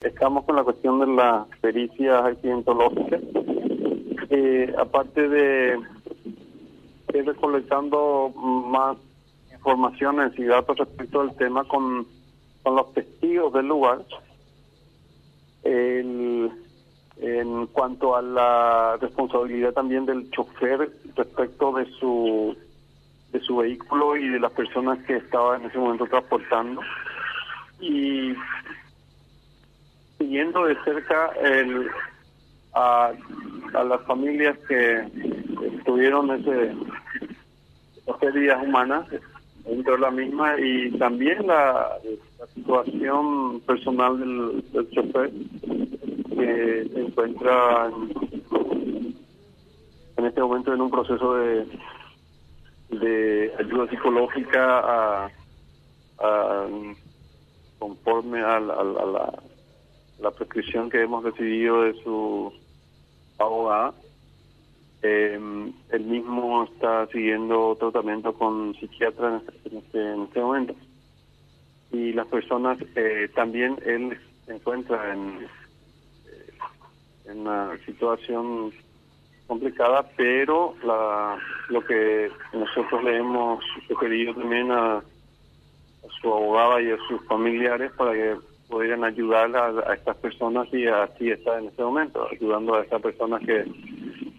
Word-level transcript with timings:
Estamos 0.00 0.46
con 0.46 0.56
la 0.56 0.64
cuestión 0.64 0.98
de 0.98 1.06
las 1.08 1.46
pericias 1.60 2.24
accidentológicas. 2.24 3.20
Eh, 4.30 4.74
aparte 4.78 5.28
de 5.28 5.78
ir 7.12 7.26
recolectando 7.26 8.32
más 8.34 8.96
informaciones 9.52 10.32
y 10.38 10.44
datos 10.44 10.78
respecto 10.78 11.20
al 11.20 11.36
tema 11.36 11.64
con, 11.64 12.06
con 12.62 12.76
los 12.76 12.94
testigos 12.94 13.52
del 13.52 13.66
lugar, 13.66 14.02
en 15.64 16.50
cuanto 17.72 18.16
a 18.16 18.22
la 18.22 18.96
responsabilidad 19.02 19.74
también 19.74 20.06
del 20.06 20.30
chofer 20.30 20.90
respecto 21.14 21.72
de 21.72 21.84
su 21.98 22.56
de 23.32 23.40
su 23.40 23.58
vehículo 23.58 24.16
y 24.16 24.28
de 24.30 24.40
las 24.40 24.52
personas 24.52 24.98
que 25.04 25.16
estaba 25.16 25.56
en 25.56 25.66
ese 25.66 25.78
momento 25.78 26.06
transportando 26.06 26.80
y 27.80 28.34
siguiendo 30.20 30.66
de 30.66 30.76
cerca 30.84 31.30
el, 31.42 31.88
a, 32.74 33.10
a 33.72 33.84
las 33.84 34.02
familias 34.02 34.56
que 34.68 35.02
tuvieron 35.86 36.30
ese 36.30 36.76
pérdidas 38.20 38.62
humanas 38.62 39.06
dentro 39.64 39.94
de 39.94 39.98
la 39.98 40.10
misma 40.10 40.60
y 40.60 40.90
también 40.98 41.46
la, 41.46 41.96
situación 42.54 43.60
personal 43.60 44.18
del, 44.18 44.64
del, 44.72 44.90
chofer 44.90 45.30
que 45.30 46.88
se 46.92 47.00
encuentra 47.00 47.86
en, 47.86 49.14
en, 50.16 50.24
este 50.26 50.40
momento 50.40 50.74
en 50.74 50.80
un 50.80 50.90
proceso 50.90 51.34
de, 51.36 51.66
de 52.90 53.52
ayuda 53.58 53.88
psicológica 53.88 54.78
a, 54.80 55.30
a 56.18 56.66
conforme 57.78 58.40
a, 58.40 58.56
a, 58.56 58.56
a 58.56 58.84
la 58.84 59.32
la 60.20 60.30
prescripción 60.30 60.90
que 60.90 61.02
hemos 61.02 61.24
recibido 61.24 61.82
de 61.82 61.94
su 62.02 62.52
abogada. 63.38 63.94
Eh, 65.02 65.38
él 65.90 66.04
mismo 66.04 66.64
está 66.64 67.06
siguiendo 67.06 67.76
tratamiento 67.76 68.34
con 68.34 68.74
psiquiatra 68.74 69.40
en 69.64 69.78
este, 69.78 70.12
en 70.12 70.22
este, 70.22 70.40
momento. 70.40 70.74
Y 71.92 72.12
las 72.12 72.26
personas, 72.26 72.78
eh, 72.94 73.30
también 73.34 73.78
él 73.84 74.18
se 74.44 74.54
encuentra 74.54 75.14
en, 75.14 75.46
en 77.24 77.40
una 77.40 77.78
situación 77.86 78.72
complicada, 79.46 80.08
pero 80.16 80.74
la, 80.84 81.38
lo 81.70 81.84
que 81.84 82.30
nosotros 82.52 83.02
le 83.02 83.16
hemos 83.16 83.64
sugerido 83.88 84.34
también 84.34 84.70
a, 84.70 84.98
a 84.98 85.02
su 86.20 86.32
abogada 86.32 86.80
y 86.82 86.90
a 86.90 86.98
sus 87.08 87.24
familiares 87.26 87.90
para 87.96 88.12
que 88.12 88.36
pudieran 88.70 89.04
ayudar 89.04 89.54
a, 89.56 89.94
estas 89.94 90.16
personas 90.18 90.68
y 90.72 90.86
así 90.86 91.30
está 91.30 91.58
en 91.58 91.66
este 91.66 91.82
momento, 91.82 92.26
ayudando 92.30 92.74
a 92.74 92.82
estas 92.82 93.02
personas 93.02 93.42
que 93.44 93.64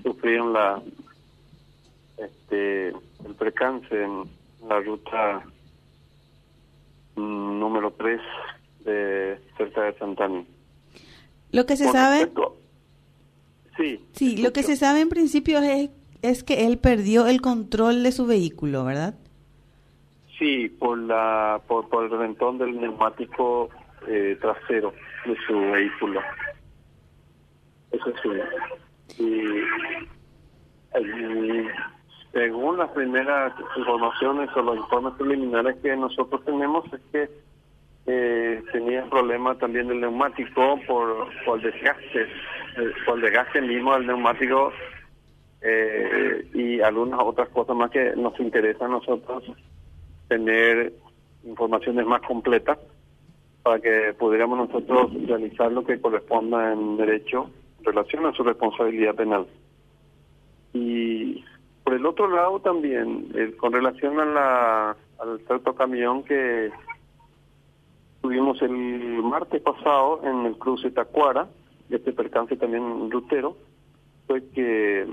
sufrieron 0.02 0.54
la 0.54 0.82
este 2.18 2.90
el 2.90 3.36
precance 3.38 4.04
en 4.04 4.24
la 4.68 4.80
ruta 4.80 5.44
mm, 7.16 7.60
número 7.60 7.92
3 7.92 8.22
de 8.86 9.40
cerca 9.58 9.84
de 9.84 9.94
Santana. 9.98 10.44
Lo 11.52 11.66
que 11.66 11.76
se 11.76 11.92
sabe 11.92 12.32
Sí. 13.78 14.06
Sí, 14.12 14.38
lo 14.38 14.52
que 14.52 14.64
se 14.64 14.76
sabe 14.76 15.00
en 15.02 15.10
principio 15.10 15.60
es 15.60 15.90
es 16.22 16.44
que 16.44 16.68
él 16.68 16.78
perdió 16.78 17.26
el 17.26 17.42
control 17.42 18.04
de 18.04 18.12
su 18.12 18.26
vehículo, 18.26 18.84
¿verdad? 18.86 19.16
Sí, 20.38 20.70
por 20.70 20.98
la 20.98 21.62
por, 21.68 21.90
por 21.90 22.06
el 22.06 22.12
reventón 22.12 22.58
del 22.58 22.80
neumático 22.80 23.70
eh, 24.08 24.38
trasero 24.42 24.94
de 25.26 25.36
su 25.48 25.60
vehículo. 25.60 26.22
Eso 27.92 28.14
sí. 28.24 29.24
Y, 29.24 29.64
según 32.32 32.78
las 32.78 32.90
primeras 32.92 33.54
informaciones 33.76 34.50
o 34.56 34.62
los 34.62 34.78
informes 34.78 35.14
preliminares 35.16 35.76
que 35.82 35.96
nosotros 35.96 36.44
tenemos 36.46 36.86
es 36.94 37.02
que 37.12 37.30
eh, 38.08 38.64
tenía 38.72 39.04
problema 39.10 39.56
también 39.56 39.88
del 39.88 40.02
neumático 40.02 40.80
por, 40.88 41.28
por 41.46 41.62
desgaste, 41.62 42.24
eh, 42.24 42.92
por 43.06 43.18
el 43.18 43.22
desgaste 43.22 43.62
mismo 43.62 43.94
del 43.94 44.08
neumático 44.08 44.72
eh, 45.62 46.48
y 46.54 46.82
algunas 46.82 47.20
otras 47.20 47.50
cosas 47.50 47.76
más 47.76 47.92
que 47.92 48.16
nos 48.16 48.40
interesa 48.40 48.86
a 48.86 48.90
nosotros 48.90 49.44
tener 50.28 50.94
informaciones 51.44 52.06
más 52.06 52.22
completas 52.22 52.80
para 53.64 53.80
que 53.80 54.14
pudiéramos 54.18 54.58
nosotros 54.58 55.12
realizar 55.28 55.72
lo 55.72 55.84
que 55.84 56.02
corresponda 56.02 56.74
en 56.74 56.98
derecho 56.98 57.50
en 57.80 57.86
relación 57.86 58.26
a 58.26 58.34
su 58.34 58.44
responsabilidad 58.44 59.16
penal. 59.16 59.48
Y 60.74 61.44
por 61.84 61.94
el 61.94 62.06
otro 62.06 62.28
lado 62.28 62.60
también, 62.60 63.28
eh, 63.36 63.54
con 63.58 63.74
relación 63.74 64.20
a 64.20 64.26
la, 64.26 64.98
al 65.20 65.40
cierto 65.46 65.76
camión 65.76 66.24
que 66.24 66.72
tuvimos 68.22 68.62
el 68.62 69.22
martes 69.24 69.62
pasado 69.62 70.22
en 70.24 70.46
el 70.46 70.58
cruce 70.58 70.92
Tacuara, 70.92 71.48
este 71.90 72.14
percance 72.14 72.56
también 72.56 73.12
rutero, 73.12 73.58
fue 74.28 74.48
que 74.50 75.06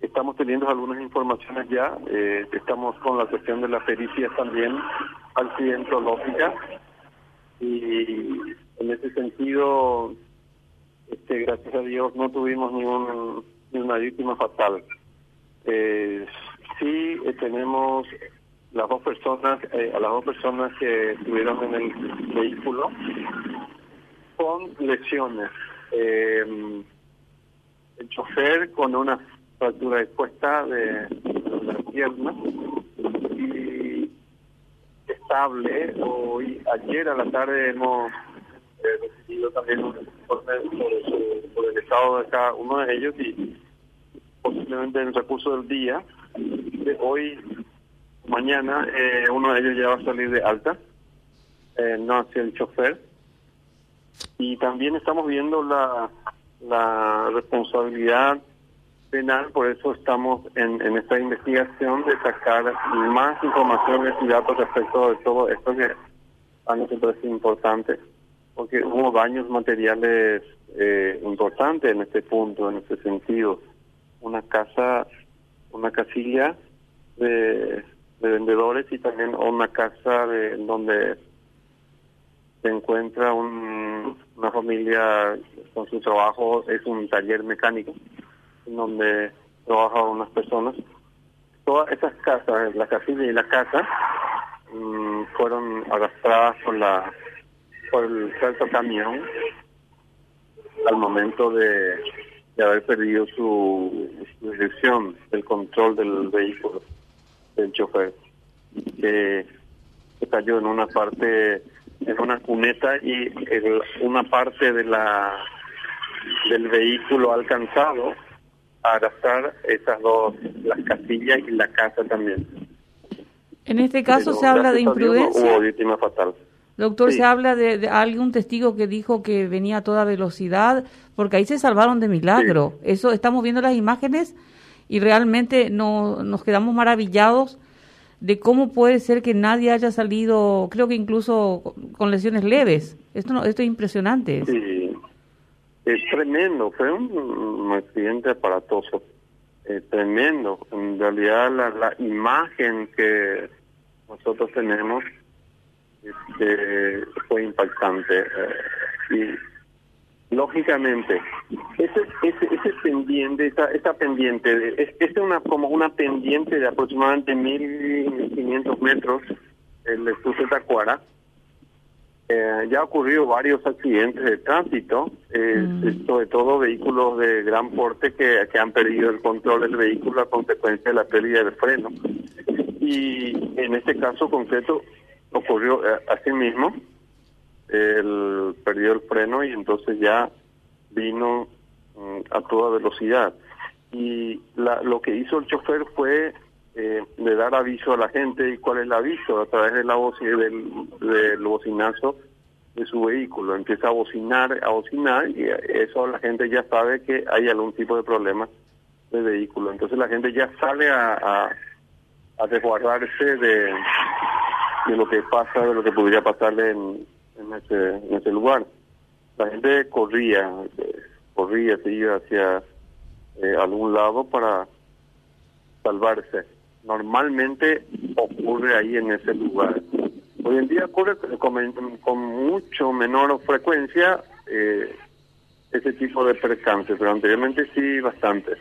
estamos 0.00 0.36
teniendo 0.36 0.68
algunas 0.68 1.00
informaciones 1.00 1.68
ya, 1.68 1.96
eh, 2.08 2.46
estamos 2.52 2.96
con 2.98 3.18
la 3.18 3.26
cuestión 3.26 3.60
de 3.60 3.68
la 3.68 3.84
pericia 3.84 4.28
también 4.36 4.76
accidentológica, 5.34 6.54
y 7.60 8.56
en 8.78 8.90
ese 8.90 9.10
sentido, 9.14 10.14
este, 11.10 11.40
gracias 11.40 11.74
a 11.74 11.80
Dios, 11.80 12.14
no 12.14 12.30
tuvimos 12.30 12.72
ningún, 12.72 13.44
ninguna 13.72 13.96
víctima 13.96 14.36
fatal. 14.36 14.82
Eh, 15.64 16.26
sí 16.78 17.16
eh, 17.24 17.34
tenemos 17.38 18.06
las 18.72 18.88
dos 18.88 19.02
personas, 19.02 19.60
eh, 19.72 19.92
a 19.94 20.00
las 20.00 20.10
dos 20.10 20.24
personas 20.24 20.72
que 20.78 21.12
estuvieron 21.12 21.62
en 21.64 21.74
el 21.74 21.92
vehículo 22.34 22.90
con 24.36 24.70
lesiones. 24.78 25.50
Eh, 25.92 26.82
el 27.98 28.08
chofer 28.10 28.70
con 28.72 28.94
una 28.94 29.18
fractura 29.58 30.02
expuesta 30.02 30.64
de, 30.66 31.08
de 31.08 31.62
la 31.64 31.74
pierna 31.90 32.32
y 33.36 33.57
estable. 35.28 35.94
Hoy, 36.00 36.62
ayer 36.72 37.06
a 37.06 37.14
la 37.14 37.30
tarde 37.30 37.70
hemos 37.70 38.10
eh, 38.78 38.86
recibido 39.02 39.50
también 39.50 39.84
un 39.84 39.94
informe 39.98 40.52
sobre, 40.62 41.70
el 41.70 41.78
estado 41.78 42.20
de 42.20 42.28
cada 42.30 42.54
uno 42.54 42.78
de 42.78 42.94
ellos 42.94 43.14
y 43.18 43.56
posiblemente 44.40 45.02
en 45.02 45.08
el 45.08 45.14
recurso 45.14 45.54
del 45.58 45.68
día, 45.68 46.02
de 46.34 46.96
hoy, 46.98 47.38
mañana, 48.26 48.88
eh, 48.90 49.28
uno 49.30 49.52
de 49.52 49.60
ellos 49.60 49.76
ya 49.76 49.88
va 49.88 49.94
a 49.96 50.04
salir 50.04 50.30
de 50.30 50.42
alta, 50.42 50.78
eh, 51.76 51.96
no 51.98 52.20
hacia 52.20 52.40
el 52.40 52.54
chofer. 52.54 52.98
Y 54.38 54.56
también 54.56 54.96
estamos 54.96 55.26
viendo 55.26 55.62
la, 55.62 56.08
la 56.60 57.30
responsabilidad 57.34 58.38
penal, 59.10 59.50
por 59.52 59.68
eso 59.68 59.94
estamos 59.94 60.42
en, 60.54 60.80
en 60.82 60.96
esta 60.98 61.18
investigación 61.18 62.04
de 62.04 62.12
sacar 62.18 62.64
más 63.10 63.42
informaciones 63.42 64.14
y 64.22 64.28
datos 64.28 64.56
respecto 64.56 65.10
de 65.10 65.16
todo 65.16 65.48
esto 65.48 65.74
que 65.74 65.90
a 66.66 66.76
nosotros 66.76 67.16
es 67.16 67.24
importante, 67.24 67.98
porque 68.54 68.84
hubo 68.84 69.10
daños 69.10 69.48
materiales 69.48 70.42
eh, 70.78 71.20
importantes 71.24 71.90
en 71.90 72.02
este 72.02 72.22
punto, 72.22 72.70
en 72.70 72.78
este 72.78 72.96
sentido. 72.98 73.60
Una 74.20 74.42
casa, 74.42 75.06
una 75.70 75.90
casilla 75.90 76.56
de, 77.16 77.82
de 78.20 78.28
vendedores 78.28 78.86
y 78.90 78.98
también 78.98 79.34
una 79.34 79.68
casa 79.68 80.26
de 80.26 80.56
donde 80.58 81.16
se 82.60 82.68
encuentra 82.68 83.32
un, 83.32 84.18
una 84.36 84.50
familia 84.50 85.38
con 85.72 85.88
su 85.88 86.00
trabajo, 86.00 86.68
es 86.68 86.84
un 86.84 87.08
taller 87.08 87.44
mecánico 87.44 87.94
donde 88.76 89.32
trabajan 89.66 90.02
unas 90.04 90.30
personas. 90.30 90.74
Todas 91.64 91.92
esas 91.92 92.14
casas, 92.16 92.74
la 92.74 92.86
casilla 92.86 93.24
y 93.24 93.32
la 93.32 93.44
casa, 93.48 93.86
mm, 94.72 95.24
fueron 95.36 95.84
arrastradas 95.90 96.56
por 96.64 96.76
la 96.76 97.12
por 97.90 98.04
el 98.04 98.32
cierto 98.38 98.68
camión 98.68 99.22
al 100.86 100.96
momento 100.96 101.50
de, 101.50 101.96
de 102.56 102.64
haber 102.64 102.84
perdido 102.84 103.26
su, 103.28 104.10
dirección, 104.40 105.16
el 105.30 105.44
control 105.44 105.96
del 105.96 106.28
vehículo, 106.28 106.82
del 107.56 107.72
chofer, 107.72 108.12
que 109.00 109.46
cayó 110.30 110.58
en 110.58 110.66
una 110.66 110.86
parte, 110.86 111.62
en 112.00 112.20
una 112.20 112.38
cuneta 112.40 112.96
y 112.98 113.32
en 113.50 113.80
una 114.02 114.24
parte 114.24 114.72
de 114.72 114.84
la 114.84 115.36
del 116.50 116.68
vehículo 116.68 117.32
alcanzado 117.32 118.14
a 118.94 118.98
gastar 118.98 119.54
esas 119.64 120.00
dos, 120.00 120.34
las 120.62 120.78
casillas 120.84 121.38
y 121.46 121.50
la 121.52 121.68
casa 121.68 122.04
también. 122.04 122.46
En 123.64 123.78
este 123.78 124.02
caso 124.02 124.32
se 124.32 124.46
habla 124.46 124.72
de 124.72 124.80
imprudencia. 124.80 125.42
hubo 125.42 125.60
víctima 125.60 125.96
fatal. 125.98 126.34
Doctor, 126.78 127.12
se 127.12 127.24
habla 127.24 127.56
de, 127.56 127.88
algún 127.88 128.30
testigo 128.30 128.76
que 128.76 128.86
dijo 128.86 129.22
que 129.22 129.48
venía 129.48 129.78
a 129.78 129.82
toda 129.82 130.04
velocidad, 130.04 130.84
porque 131.16 131.36
ahí 131.36 131.44
se 131.44 131.58
salvaron 131.58 131.98
de 131.98 132.08
milagro. 132.08 132.74
Eso 132.84 133.10
estamos 133.10 133.42
viendo 133.42 133.60
las 133.60 133.74
imágenes 133.74 134.36
y 134.88 135.00
realmente 135.00 135.70
no, 135.70 136.22
nos 136.22 136.44
quedamos 136.44 136.74
maravillados 136.74 137.58
de 138.20 138.38
cómo 138.38 138.72
puede 138.72 139.00
ser 139.00 139.22
que 139.22 139.34
nadie 139.34 139.72
haya 139.72 139.90
salido, 139.90 140.68
creo 140.70 140.86
que 140.88 140.94
incluso 140.94 141.74
con 141.96 142.10
lesiones 142.10 142.44
leves. 142.44 142.96
Esto 143.12 143.32
no, 143.32 143.44
esto 143.44 143.62
es 143.62 143.68
impresionante. 143.68 144.44
Sí, 144.46 144.77
es 145.94 146.10
tremendo, 146.10 146.70
fue 146.72 146.92
un, 146.92 147.72
accidente 147.72 148.30
aparatoso, 148.30 149.02
eh, 149.64 149.80
tremendo. 149.90 150.66
En 150.72 150.98
realidad 150.98 151.50
la, 151.50 151.70
la 151.70 151.94
imagen 151.98 152.88
que 152.96 153.48
nosotros 154.08 154.50
tenemos 154.52 155.04
este, 156.02 157.04
fue 157.28 157.44
impactante. 157.44 158.20
Eh, 158.20 159.36
y 160.30 160.34
lógicamente, 160.34 161.20
ese, 161.78 162.00
ese, 162.22 162.54
ese 162.54 162.72
pendiente, 162.82 163.46
esa, 163.46 163.70
esa 163.72 163.94
pendiente, 163.94 164.82
es, 164.82 164.94
es 165.00 165.16
una 165.16 165.40
como 165.40 165.68
una 165.68 165.88
pendiente 165.90 166.58
de 166.58 166.68
aproximadamente 166.68 167.34
1.500 167.34 168.80
metros, 168.80 169.22
el 169.84 170.04
de 170.04 170.14
Tacuara. 170.50 171.00
Eh, 172.30 172.68
ya 172.70 172.80
ha 172.80 172.84
ocurrido 172.84 173.24
varios 173.26 173.64
accidentes 173.64 174.22
de 174.22 174.36
tránsito, 174.36 175.10
eh, 175.32 175.56
mm. 175.56 176.06
sobre 176.06 176.26
todo 176.26 176.58
vehículos 176.58 177.18
de 177.18 177.42
gran 177.42 177.70
porte 177.70 178.12
que, 178.12 178.46
que 178.52 178.58
han 178.58 178.70
perdido 178.72 179.08
el 179.08 179.22
control 179.22 179.62
del 179.62 179.76
vehículo 179.76 180.20
a 180.20 180.28
consecuencia 180.28 180.90
de 180.90 180.94
la 180.94 181.04
pérdida 181.04 181.42
del 181.42 181.54
freno. 181.54 181.88
Y 182.80 183.32
en 183.58 183.74
este 183.74 183.96
caso 183.96 184.28
concreto, 184.28 184.82
ocurrió 185.32 185.82
eh, 185.86 186.00
así 186.08 186.30
mismo, 186.30 186.74
él 187.68 188.54
perdió 188.62 188.92
el 188.92 189.00
freno 189.00 189.42
y 189.42 189.52
entonces 189.52 189.98
ya 189.98 190.30
vino 190.90 191.48
mm, 191.96 192.20
a 192.30 192.42
toda 192.42 192.76
velocidad. 192.76 193.32
Y 193.90 194.42
la, 194.54 194.82
lo 194.82 195.00
que 195.00 195.16
hizo 195.16 195.38
el 195.38 195.46
chofer 195.46 195.86
fue 195.96 196.34
eh, 196.78 197.02
de 197.16 197.34
dar 197.34 197.54
aviso 197.56 197.92
a 197.92 197.96
la 197.96 198.08
gente. 198.08 198.48
¿Y 198.48 198.58
cuál 198.58 198.78
es 198.78 198.84
el 198.84 198.92
aviso? 198.92 199.40
A 199.40 199.46
través 199.46 199.72
de 199.74 199.84
la 199.84 199.96
voz, 199.96 200.18
del, 200.20 200.88
del 201.00 201.42
bocinazo 201.42 202.16
de 202.76 202.86
su 202.86 203.02
vehículo. 203.02 203.56
Empieza 203.56 203.88
a 203.88 203.90
bocinar, 203.90 204.56
a 204.62 204.68
bocinar 204.68 205.28
y 205.28 205.48
eso 205.68 206.06
la 206.06 206.20
gente 206.20 206.48
ya 206.48 206.62
sabe 206.64 207.02
que 207.02 207.24
hay 207.30 207.48
algún 207.48 207.72
tipo 207.72 207.96
de 207.96 208.04
problema 208.04 208.48
de 209.10 209.20
vehículo. 209.20 209.72
Entonces 209.72 209.98
la 209.98 210.06
gente 210.06 210.32
ya 210.32 210.48
sale 210.60 210.88
a, 210.88 211.14
a, 211.14 211.56
a 212.38 212.46
de, 212.46 212.60
de 214.86 214.96
lo 214.96 215.08
que 215.08 215.20
pasa, 215.24 215.60
de 215.60 215.74
lo 215.74 215.82
que 215.82 215.90
podría 215.90 216.22
pasarle 216.22 216.70
en, 216.70 217.06
en, 217.40 217.54
ese, 217.54 217.96
en 218.06 218.14
ese 218.14 218.30
lugar. 218.30 218.64
La 219.36 219.48
gente 219.48 219.88
corría, 219.88 220.48
corría, 221.34 221.76
se 221.78 221.90
iba 221.90 222.16
hacia 222.16 222.62
eh, 223.42 223.56
algún 223.58 223.92
lado 223.92 224.22
para 224.24 224.68
salvarse. 225.82 226.57
Normalmente 226.84 227.82
ocurre 228.16 228.76
ahí 228.76 228.96
en 228.96 229.12
ese 229.12 229.34
lugar. 229.34 229.80
Hoy 230.44 230.56
en 230.56 230.68
día 230.68 230.84
ocurre 230.86 231.16
con, 231.16 231.96
con 231.98 232.18
mucho 232.18 232.92
menor 232.92 233.40
frecuencia 233.42 234.22
eh, 234.46 234.96
ese 235.72 235.92
tipo 235.92 236.24
de 236.24 236.34
percance, 236.34 236.94
pero 236.96 237.10
anteriormente 237.10 237.66
sí 237.74 238.00
bastante. 238.00 238.52